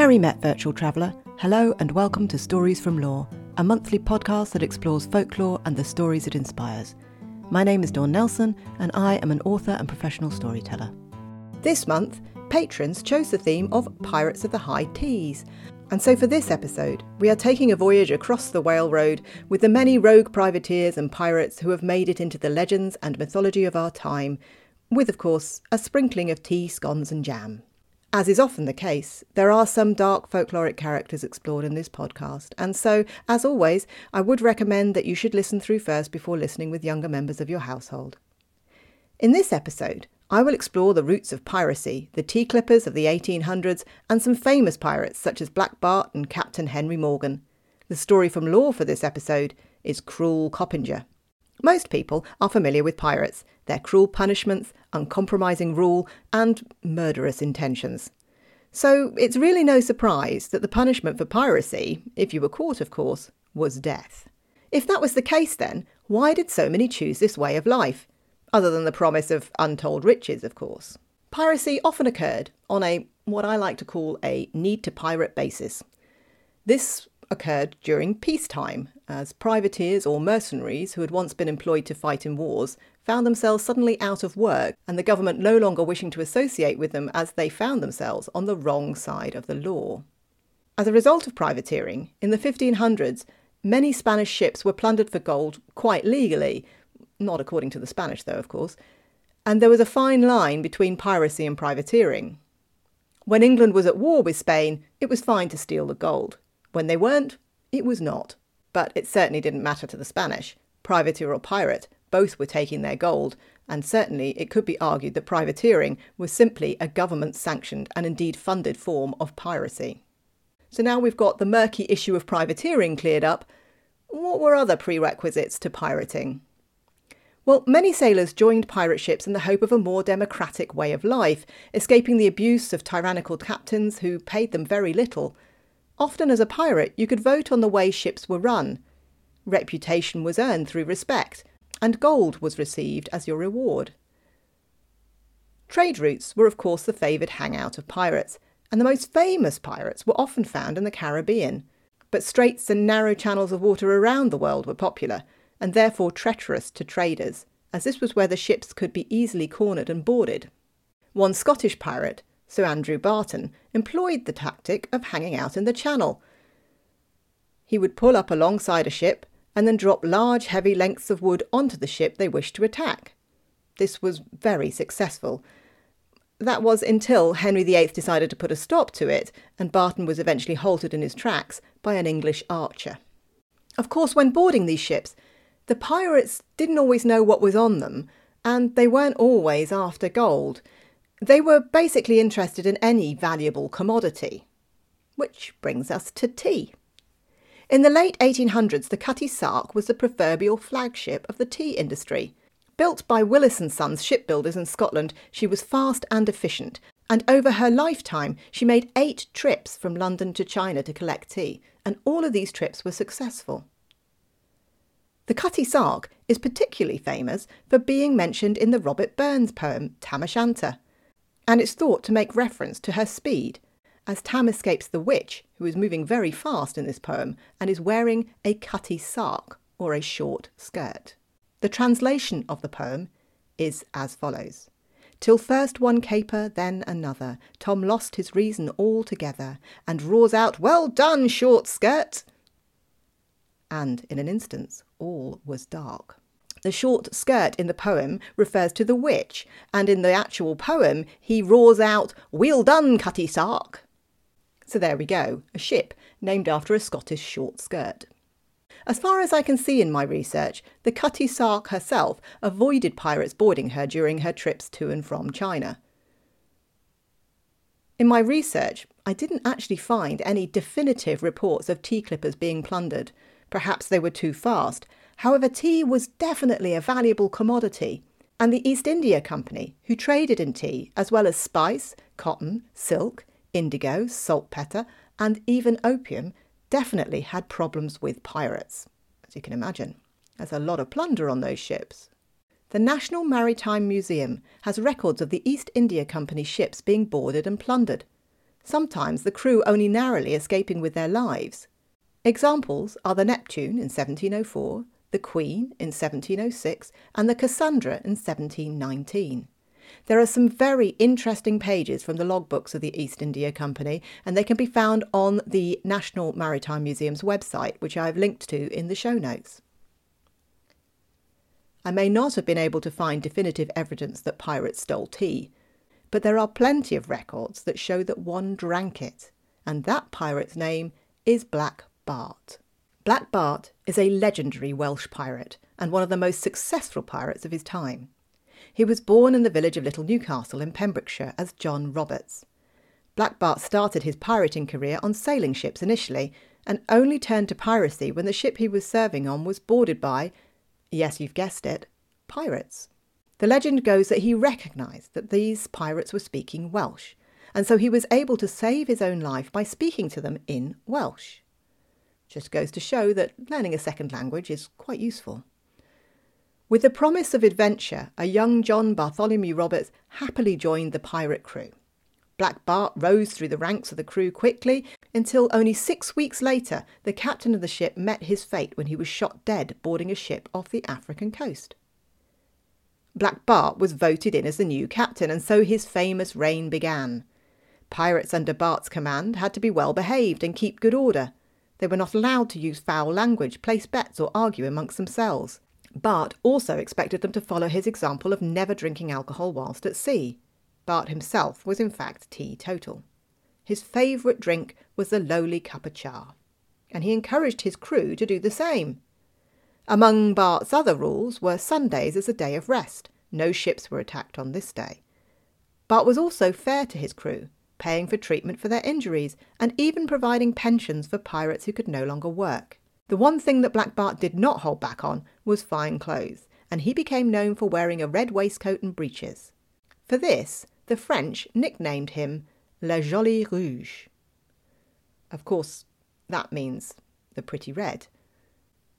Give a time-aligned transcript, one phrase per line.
[0.00, 1.12] Merry Met Virtual Traveller.
[1.36, 5.84] Hello and welcome to Stories from Lore, a monthly podcast that explores folklore and the
[5.84, 6.94] stories it inspires.
[7.50, 10.90] My name is Dawn Nelson, and I am an author and professional storyteller.
[11.60, 15.44] This month, patrons chose the theme of Pirates of the High Teas.
[15.90, 19.60] And so for this episode, we are taking a voyage across the Whale Road with
[19.60, 23.64] the many rogue privateers and pirates who have made it into the legends and mythology
[23.64, 24.38] of our time,
[24.90, 27.62] with, of course, a sprinkling of tea, scones, and jam.
[28.12, 32.54] As is often the case, there are some dark folkloric characters explored in this podcast,
[32.58, 36.72] and so, as always, I would recommend that you should listen through first before listening
[36.72, 38.16] with younger members of your household.
[39.20, 43.04] In this episode, I will explore the roots of piracy, the tea clippers of the
[43.04, 47.42] 1800s, and some famous pirates such as Black Bart and Captain Henry Morgan.
[47.86, 51.04] The story from lore for this episode is Cruel Coppinger.
[51.62, 58.10] Most people are familiar with pirates, their cruel punishments, uncompromising rule, and murderous intentions.
[58.72, 62.90] So it's really no surprise that the punishment for piracy, if you were caught, of
[62.90, 64.28] course, was death.
[64.70, 68.06] If that was the case, then, why did so many choose this way of life?
[68.52, 70.96] Other than the promise of untold riches, of course.
[71.30, 75.82] Piracy often occurred on a, what I like to call a need to pirate basis.
[76.66, 82.26] This occurred during peacetime, as privateers or mercenaries who had once been employed to fight
[82.26, 86.20] in wars found themselves suddenly out of work and the government no longer wishing to
[86.20, 90.02] associate with them as they found themselves on the wrong side of the law.
[90.76, 93.24] As a result of privateering, in the 1500s,
[93.62, 96.64] many Spanish ships were plundered for gold quite legally,
[97.18, 98.76] not according to the Spanish, though, of course,
[99.44, 102.38] and there was a fine line between piracy and privateering.
[103.24, 106.38] When England was at war with Spain, it was fine to steal the gold.
[106.72, 107.36] When they weren't,
[107.72, 108.36] it was not.
[108.72, 110.56] But it certainly didn't matter to the Spanish.
[110.82, 113.36] Privateer or pirate, both were taking their gold,
[113.68, 118.36] and certainly it could be argued that privateering was simply a government sanctioned and indeed
[118.36, 120.02] funded form of piracy.
[120.70, 123.44] So now we've got the murky issue of privateering cleared up.
[124.08, 126.40] What were other prerequisites to pirating?
[127.44, 131.04] Well, many sailors joined pirate ships in the hope of a more democratic way of
[131.04, 135.34] life, escaping the abuse of tyrannical captains who paid them very little
[136.00, 138.78] Often, as a pirate, you could vote on the way ships were run.
[139.44, 141.44] Reputation was earned through respect,
[141.82, 143.92] and gold was received as your reward.
[145.68, 148.38] Trade routes were, of course, the favoured hangout of pirates,
[148.72, 151.64] and the most famous pirates were often found in the Caribbean.
[152.10, 155.22] But straits and narrow channels of water around the world were popular,
[155.60, 157.44] and therefore treacherous to traders,
[157.74, 160.50] as this was where the ships could be easily cornered and boarded.
[161.12, 166.20] One Scottish pirate, Sir Andrew Barton, employed the tactic of hanging out in the channel.
[167.64, 169.24] He would pull up alongside a ship
[169.54, 173.14] and then drop large, heavy lengths of wood onto the ship they wished to attack.
[173.78, 175.44] This was very successful.
[176.40, 180.18] That was until Henry VIII decided to put a stop to it, and Barton was
[180.18, 182.98] eventually halted in his tracks by an English archer.
[183.78, 185.14] Of course, when boarding these ships,
[185.66, 188.10] the pirates didn't always know what was on them,
[188.44, 190.62] and they weren't always after gold.
[191.22, 194.46] They were basically interested in any valuable commodity.
[195.16, 196.72] Which brings us to tea.
[197.68, 202.34] In the late 1800s, the Cutty Sark was the proverbial flagship of the tea industry.
[202.78, 207.52] Built by Willis and Sons shipbuilders in Scotland, she was fast and efficient, and over
[207.52, 212.24] her lifetime she made eight trips from London to China to collect tea, and all
[212.24, 213.66] of these trips were successful.
[215.26, 220.22] The Cutty Sark is particularly famous for being mentioned in the Robert Burns poem Tam
[220.22, 220.78] O'Shanter
[221.50, 223.58] and it's thought to make reference to her speed,
[224.06, 227.80] as Tam escapes the witch, who is moving very fast in this poem and is
[227.80, 231.16] wearing a cutty sark, or a short skirt.
[231.60, 233.08] The translation of the poem
[233.58, 234.70] is as follows.
[235.18, 239.58] Till first one caper, then another, Tom lost his reason altogether,
[239.88, 242.22] and roars out, Well done, short skirt!
[243.72, 246.19] And in an instant, all was dark.
[246.62, 251.06] The short skirt in the poem refers to the witch, and in the actual poem,
[251.20, 253.84] he roars out, Weel done, Cutty Sark!
[254.66, 258.04] So there we go, a ship named after a Scottish short skirt.
[258.86, 263.34] As far as I can see in my research, the Cutty Sark herself avoided pirates
[263.34, 265.78] boarding her during her trips to and from China.
[267.98, 273.12] In my research, I didn't actually find any definitive reports of tea clippers being plundered.
[273.50, 274.86] Perhaps they were too fast,
[275.20, 278.02] However, tea was definitely a valuable commodity,
[278.38, 283.26] and the East India Company, who traded in tea as well as spice, cotton, silk,
[283.52, 284.86] indigo, saltpetre,
[285.18, 286.32] and even opium,
[286.70, 288.88] definitely had problems with pirates.
[289.28, 289.96] As you can imagine,
[290.38, 292.08] there's a lot of plunder on those ships.
[292.70, 297.60] The National Maritime Museum has records of the East India Company ships being boarded and
[297.60, 298.06] plundered.
[298.64, 301.68] sometimes the crew only narrowly escaping with their lives.
[302.24, 309.48] Examples are the Neptune in 1704, the Queen in 1706, and the Cassandra in 1719.
[310.06, 314.36] There are some very interesting pages from the logbooks of the East India Company, and
[314.36, 318.72] they can be found on the National Maritime Museum's website, which I have linked to
[318.72, 319.62] in the show notes.
[321.84, 325.50] I may not have been able to find definitive evidence that pirates stole tea,
[326.10, 329.30] but there are plenty of records that show that one drank it,
[329.66, 330.92] and that pirate's name
[331.24, 332.58] is Black Bart.
[333.10, 337.50] Black Bart is a legendary Welsh pirate and one of the most successful pirates of
[337.50, 338.08] his time.
[338.72, 342.46] He was born in the village of Little Newcastle in Pembrokeshire as John Roberts.
[343.16, 346.32] Black Bart started his pirating career on sailing ships initially
[346.68, 350.30] and only turned to piracy when the ship he was serving on was boarded by,
[350.92, 351.88] yes, you've guessed it,
[352.28, 352.90] pirates.
[353.38, 357.14] The legend goes that he recognised that these pirates were speaking Welsh,
[357.56, 360.76] and so he was able to save his own life by speaking to them in
[360.86, 361.38] Welsh.
[362.30, 365.42] Just goes to show that learning a second language is quite useful.
[366.68, 371.72] With the promise of adventure, a young John Bartholomew Roberts happily joined the pirate crew.
[372.38, 376.86] Black Bart rose through the ranks of the crew quickly until only six weeks later
[377.02, 380.14] the captain of the ship met his fate when he was shot dead boarding a
[380.14, 381.74] ship off the African coast.
[383.16, 387.24] Black Bart was voted in as the new captain, and so his famous reign began.
[387.90, 391.32] Pirates under Bart's command had to be well behaved and keep good order.
[391.80, 395.60] They were not allowed to use foul language, place bets, or argue amongst themselves.
[395.96, 400.38] Bart also expected them to follow his example of never drinking alcohol whilst at sea.
[400.84, 403.02] Bart himself was in fact teetotal.
[403.64, 406.34] His favourite drink was the lowly cup of char,
[406.90, 409.00] and he encouraged his crew to do the same.
[409.88, 413.08] Among Bart's other rules were Sundays as a day of rest.
[413.32, 415.00] No ships were attacked on this day.
[415.88, 417.48] Bart was also fair to his crew,
[417.80, 422.04] paying for treatment for their injuries and even providing pensions for pirates who could no
[422.04, 422.78] longer work.
[423.08, 426.82] The one thing that Black Bart did not hold back on was fine clothes, and
[426.82, 429.50] he became known for wearing a red waistcoat and breeches.
[430.06, 432.46] For this, the French nicknamed him
[432.80, 434.06] Le Joli Rouge.
[435.32, 435.86] Of course,
[436.28, 436.94] that means
[437.34, 438.06] the pretty red.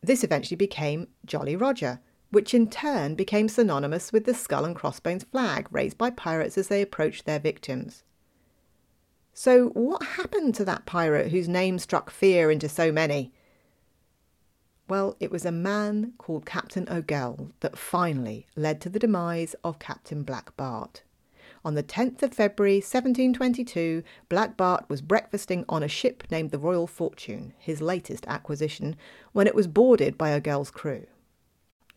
[0.01, 2.01] This eventually became Jolly Roger,
[2.31, 6.67] which in turn became synonymous with the skull and crossbones flag raised by pirates as
[6.67, 8.03] they approached their victims.
[9.33, 13.31] So, what happened to that pirate whose name struck fear into so many?
[14.89, 19.79] Well, it was a man called Captain Ogle that finally led to the demise of
[19.79, 21.03] Captain Black Bart.
[21.63, 26.59] On the 10th of February 1722, Black Bart was breakfasting on a ship named the
[26.59, 28.95] Royal Fortune, his latest acquisition,
[29.31, 31.05] when it was boarded by Ogle's crew.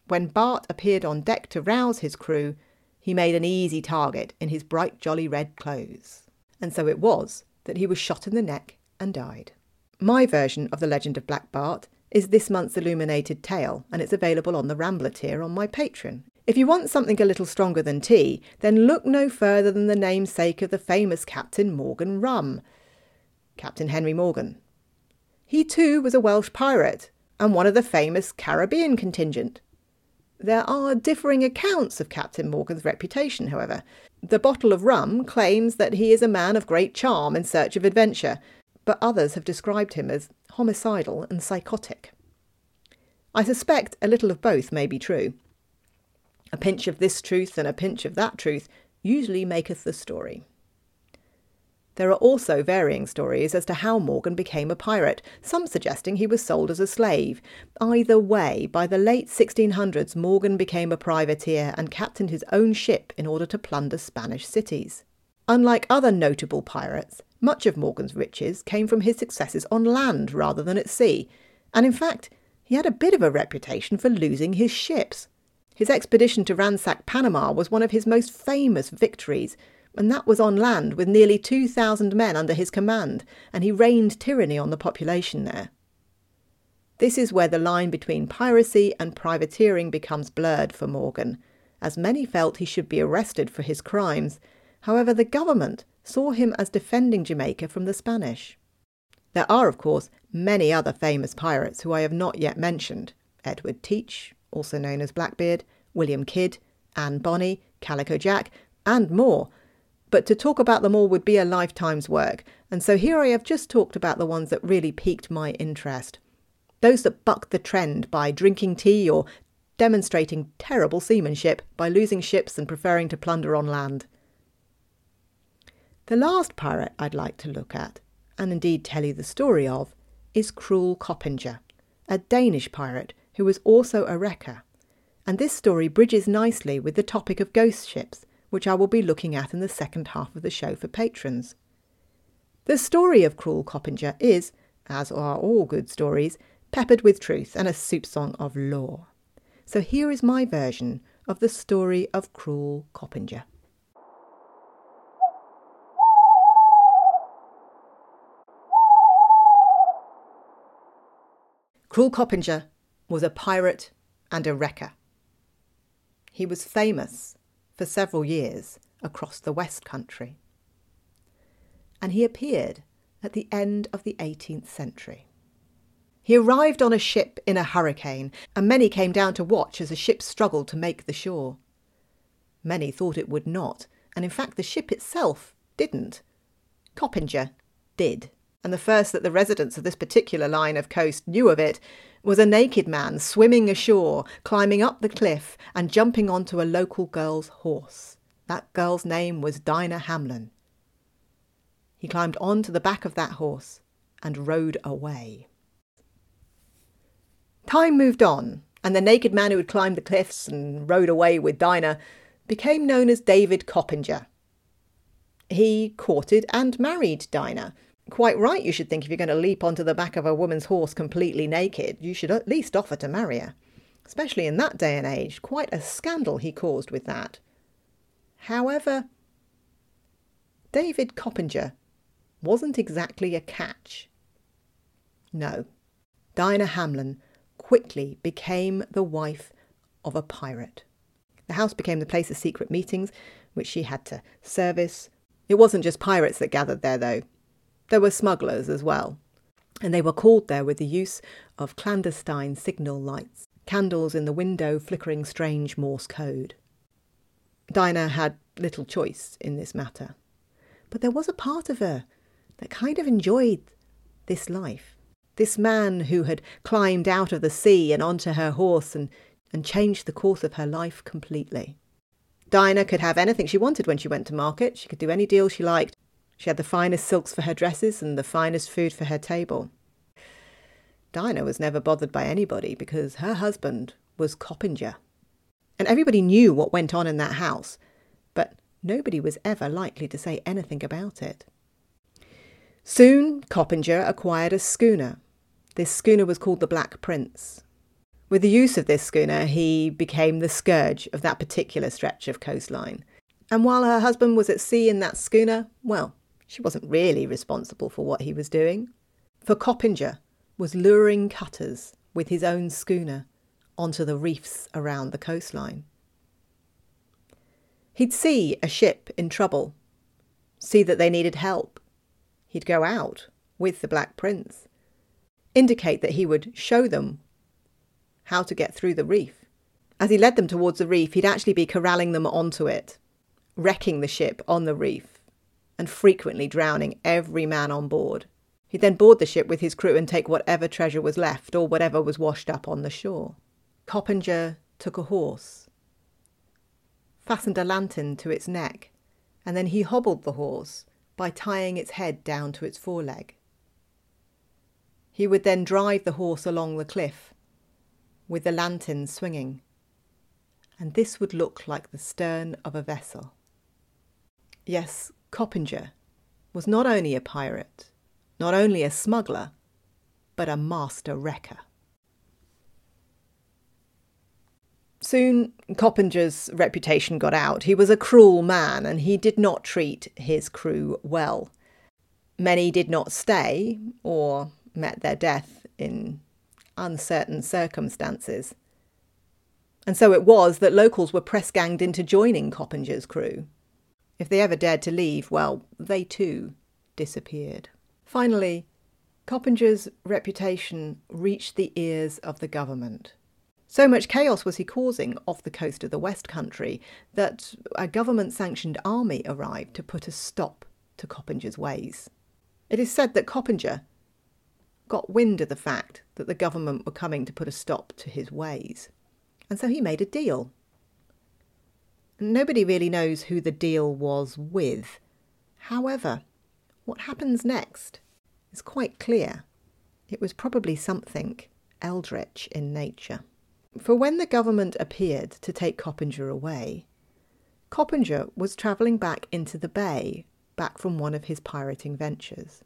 [0.06, 2.56] When Bart appeared on deck to rouse his crew,
[3.00, 6.24] he made an easy target in his bright jolly red clothes.
[6.64, 9.52] And so it was that he was shot in the neck and died.
[10.00, 14.15] My version of the legend of Black Bart is this month's illuminated tale, and it's
[14.15, 16.22] available on the Rambler tier on my Patreon.
[16.46, 19.94] If you want something a little stronger than tea, then look no further than the
[19.94, 22.62] namesake of the famous Captain Morgan Rum,
[23.58, 24.56] Captain Henry Morgan.
[25.44, 29.60] He too was a Welsh pirate and one of the famous Caribbean contingent.
[30.38, 33.82] There are differing accounts of Captain Morgan's reputation, however.
[34.22, 37.76] The bottle of rum claims that he is a man of great charm in search
[37.76, 38.38] of adventure,
[38.84, 42.12] but others have described him as homicidal and psychotic.
[43.34, 45.34] I suspect a little of both may be true.
[46.53, 48.69] A pinch of this truth and a pinch of that truth
[49.03, 50.44] usually maketh the story.
[51.96, 56.27] There are also varying stories as to how Morgan became a pirate, some suggesting he
[56.27, 57.41] was sold as a slave.
[57.81, 63.13] Either way, by the late 1600s, Morgan became a privateer and captained his own ship
[63.17, 65.05] in order to plunder Spanish cities.
[65.46, 70.63] Unlike other notable pirates, much of Morgan's riches came from his successes on land rather
[70.63, 71.29] than at sea,
[71.72, 72.31] and in fact,
[72.65, 75.29] he had a bit of a reputation for losing his ships.
[75.74, 79.56] His expedition to ransack Panama was one of his most famous victories,
[79.96, 84.19] and that was on land with nearly 2,000 men under his command, and he reigned
[84.19, 85.70] tyranny on the population there.
[86.98, 91.39] This is where the line between piracy and privateering becomes blurred for Morgan,
[91.82, 94.41] as many felt he should be arrested for his crimes.
[94.82, 98.58] However, the government saw him as defending Jamaica from the Spanish.
[99.32, 103.13] There are, of course, many other famous pirates who I have not yet mentioned
[103.44, 106.58] Edward Teach, also known as Blackbeard, William Kidd,
[106.96, 108.51] Anne Bonny, Calico Jack,
[108.86, 109.48] and more.
[110.15, 113.31] But to talk about them all would be a lifetime's work, and so here I
[113.31, 116.21] have just talked about the ones that really piqued my interest.
[116.83, 119.25] Those that bucked the trend by drinking tea or
[119.77, 124.06] demonstrating terrible seamanship by losing ships and preferring to plunder on land.
[126.06, 127.99] The last pirate I'd like to look at,
[128.39, 129.97] and indeed tell you the story of,
[130.33, 131.59] is Cruel Coppinger,
[132.09, 134.63] a Danish pirate who was also a wrecker.
[135.27, 139.03] And this story bridges nicely with the topic of ghost ships, which I will be
[139.03, 141.56] looking at in the second half of the show for patrons.
[142.67, 144.53] The story of Cruel Coppinger is,
[144.87, 146.39] as are all good stories,
[146.70, 149.08] peppered with truth and a soup song of lore.
[149.67, 153.43] So here is my version of the story of Cruel Coppinger.
[161.89, 162.67] Cruel Coppinger
[163.08, 163.91] was a pirate
[164.31, 164.93] and a wrecker.
[166.31, 167.34] He was famous
[167.76, 170.36] for several years across the West Country.
[172.00, 172.82] And he appeared
[173.22, 175.26] at the end of the 18th century.
[176.22, 179.90] He arrived on a ship in a hurricane, and many came down to watch as
[179.90, 181.58] the ship struggled to make the shore.
[182.62, 186.22] Many thought it would not, and in fact the ship itself didn't.
[186.94, 187.50] Coppinger
[187.98, 188.31] did,
[188.62, 191.78] and the first that the residents of this particular line of coast knew of it
[192.24, 197.06] was a naked man swimming ashore, climbing up the cliff, and jumping onto a local
[197.06, 198.16] girl's horse.
[198.46, 200.50] That girl's name was Dinah Hamlyn.
[201.98, 203.81] He climbed onto the back of that horse
[204.22, 205.48] and rode away.
[207.66, 211.38] Time moved on, and the naked man who had climbed the cliffs and rode away
[211.38, 211.98] with Dinah
[212.46, 214.26] became known as David Coppinger.
[215.48, 217.74] He courted and married Dinah.
[218.11, 220.34] Quite right, you should think if you're going to leap onto the back of a
[220.34, 223.55] woman's horse completely naked, you should at least offer to marry her.
[224.06, 227.39] Especially in that day and age, quite a scandal he caused with that.
[228.37, 229.06] However,
[230.73, 231.73] David Coppinger
[232.43, 234.11] wasn't exactly a catch.
[235.32, 235.65] No,
[236.34, 237.17] Dinah Hamlyn
[237.56, 239.53] quickly became the wife
[240.05, 240.84] of a pirate.
[241.46, 243.11] The house became the place of secret meetings,
[243.55, 245.08] which she had to service.
[245.49, 247.23] It wasn't just pirates that gathered there, though.
[247.94, 249.20] There were smugglers as well,
[249.81, 251.22] and they were called there with the use
[251.60, 256.56] of clandestine signal lights, candles in the window flickering strange Morse code.
[257.70, 260.17] Dinah had little choice in this matter,
[260.91, 262.05] but there was a part of her
[262.56, 263.60] that kind of enjoyed
[264.27, 264.96] this life.
[265.36, 269.08] This man who had climbed out of the sea and onto her horse and,
[269.53, 271.79] and changed the course of her life completely.
[272.51, 274.77] Dinah could have anything she wanted when she went to market.
[274.77, 275.96] She could do any deal she liked.
[276.36, 279.70] She had the finest silks for her dresses and the finest food for her table.
[281.12, 284.96] Dinah was never bothered by anybody because her husband was Coppinger.
[285.79, 287.79] And everybody knew what went on in that house,
[288.34, 291.44] but nobody was ever likely to say anything about it.
[292.82, 295.19] Soon, Coppinger acquired a schooner.
[295.76, 297.62] This schooner was called the Black Prince.
[298.29, 302.41] With the use of this schooner, he became the scourge of that particular stretch of
[302.41, 303.05] coastline.
[303.50, 306.14] And while her husband was at sea in that schooner, well,
[306.46, 308.89] she wasn't really responsible for what he was doing.
[309.44, 310.19] For Coppinger
[310.56, 313.27] was luring cutters with his own schooner
[313.77, 315.84] onto the reefs around the coastline.
[317.93, 319.74] He'd see a ship in trouble,
[320.58, 321.81] see that they needed help,
[322.46, 324.69] he'd go out with the Black Prince,
[325.55, 327.20] indicate that he would show them
[328.24, 329.44] how to get through the reef.
[330.01, 332.98] As he led them towards the reef, he'd actually be corralling them onto it,
[333.56, 335.20] wrecking the ship on the reef,
[335.78, 338.26] and frequently drowning every man on board.
[338.69, 341.69] He'd then board the ship with his crew and take whatever treasure was left or
[341.69, 343.36] whatever was washed up on the shore.
[343.86, 345.69] Coppinger took a horse,
[347.20, 348.90] fastened a lantern to its neck,
[349.46, 350.84] and then he hobbled the horse
[351.16, 353.36] by tying its head down to its foreleg.
[355.12, 357.32] He would then drive the horse along the cliff,
[358.26, 359.62] with the lantern swinging,
[360.78, 363.32] and this would look like the stern of a vessel.
[364.66, 365.91] Yes, Coppinger
[366.53, 367.91] was not only a pirate,
[368.38, 369.50] not only a smuggler,
[370.36, 371.58] but a master wrecker.
[375.00, 377.64] Soon Coppinger's reputation got out.
[377.64, 381.50] He was a cruel man and he did not treat his crew well.
[382.38, 386.20] Many did not stay or met their death in
[386.79, 388.55] uncertain circumstances.
[389.84, 393.48] And so it was that locals were press ganged into joining Coppinger's crew.
[394.19, 396.55] If they ever dared to leave, well, they too
[396.97, 397.69] disappeared.
[398.05, 398.67] Finally,
[399.27, 403.15] Coppinger's reputation reached the ears of the government.
[403.67, 406.81] So much chaos was he causing off the coast of the West Country
[407.15, 410.65] that a government sanctioned army arrived to put a stop
[410.99, 412.09] to Coppinger's ways.
[412.71, 413.83] It is said that Coppinger
[414.87, 418.11] got wind of the fact that the government were coming to put a stop to
[418.11, 418.91] his ways,
[419.51, 420.53] and so he made a deal.
[422.32, 424.98] Nobody really knows who the deal was with.
[425.58, 426.22] However,
[426.84, 428.00] what happens next
[428.52, 429.44] is quite clear.
[430.08, 431.40] It was probably something
[431.82, 433.20] eldritch in nature.
[433.78, 436.86] For when the government appeared to take Coppinger away,
[437.69, 440.24] Coppinger was travelling back into the bay,
[440.56, 442.62] back from one of his pirating ventures.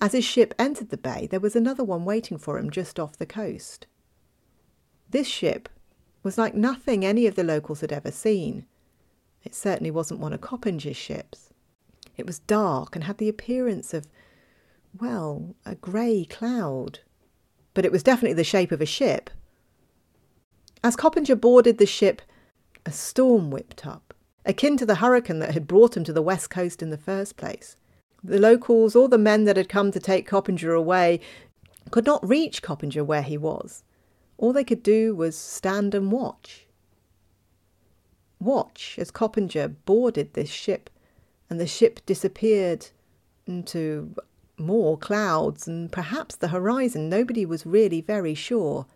[0.00, 3.16] As his ship entered the bay, there was another one waiting for him just off
[3.16, 3.86] the coast.
[5.08, 5.68] This ship
[6.24, 8.66] was like nothing any of the locals had ever seen.
[9.44, 11.50] It certainly wasn't one of Coppinger's ships.
[12.16, 14.08] It was dark and had the appearance of,
[14.98, 17.00] well, a grey cloud.
[17.74, 19.30] But it was definitely the shape of a ship.
[20.82, 22.22] As Coppinger boarded the ship,
[22.86, 24.14] a storm whipped up,
[24.46, 27.36] akin to the hurricane that had brought him to the west coast in the first
[27.36, 27.76] place.
[28.22, 31.20] The locals, all the men that had come to take Coppinger away,
[31.90, 33.82] could not reach Coppinger where he was.
[34.36, 36.66] All they could do was stand and watch.
[38.40, 40.90] Watch as Coppinger boarded this ship,
[41.48, 42.88] and the ship disappeared
[43.46, 44.14] into
[44.58, 47.08] more clouds and perhaps the horizon.
[47.08, 48.86] Nobody was really very sure.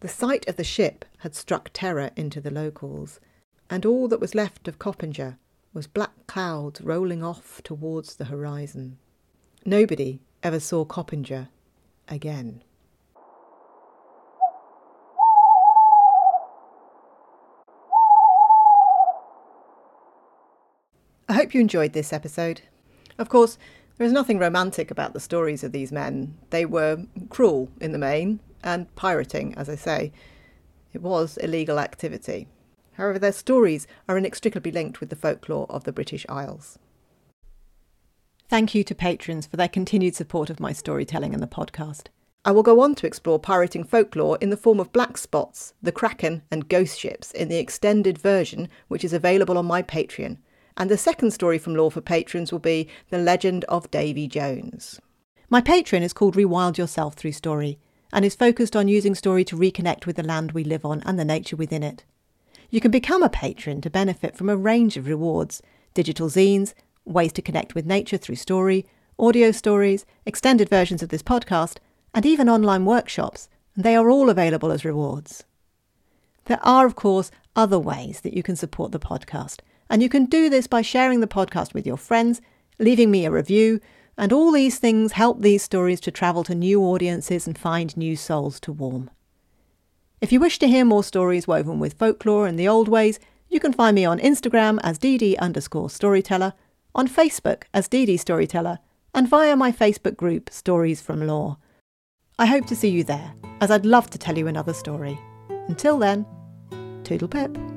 [0.00, 3.20] The sight of the ship had struck terror into the locals,
[3.70, 5.38] and all that was left of Coppinger
[5.72, 8.98] was black clouds rolling off towards the horizon.
[9.64, 11.48] Nobody ever saw Coppinger
[12.08, 12.62] again.
[21.32, 22.60] I hope you enjoyed this episode.
[23.16, 23.56] Of course,
[23.96, 26.36] there is nothing romantic about the stories of these men.
[26.50, 30.12] They were cruel in the main, and pirating, as I say.
[30.92, 32.48] It was illegal activity.
[32.98, 36.78] However, their stories are inextricably linked with the folklore of the British Isles.
[38.50, 42.08] Thank you to patrons for their continued support of my storytelling and the podcast.
[42.44, 45.92] I will go on to explore pirating folklore in the form of black spots, the
[45.92, 50.36] kraken, and ghost ships in the extended version, which is available on my Patreon.
[50.76, 55.00] And the second story from Lore for patrons will be The Legend of Davy Jones.
[55.50, 57.78] My Patreon is called Rewild Yourself Through Story
[58.12, 61.18] and is focused on using story to reconnect with the land we live on and
[61.18, 62.04] the nature within it.
[62.70, 65.62] You can become a patron to benefit from a range of rewards
[65.94, 66.72] digital zines,
[67.04, 68.86] ways to connect with nature through story,
[69.18, 71.76] audio stories, extended versions of this podcast,
[72.14, 75.44] and even online workshops, they are all available as rewards.
[76.46, 79.58] There are, of course, other ways that you can support the podcast,
[79.92, 82.40] and you can do this by sharing the podcast with your friends,
[82.78, 83.78] leaving me a review,
[84.16, 88.16] and all these things help these stories to travel to new audiences and find new
[88.16, 89.10] souls to warm.
[90.22, 93.60] If you wish to hear more stories woven with folklore and the old ways, you
[93.60, 96.54] can find me on Instagram as dd underscore storyteller,
[96.94, 98.78] on Facebook as dd storyteller,
[99.14, 101.58] and via my Facebook group Stories from Lore.
[102.38, 105.18] I hope to see you there, as I'd love to tell you another story.
[105.68, 106.24] Until then,
[107.04, 107.71] toodle pip.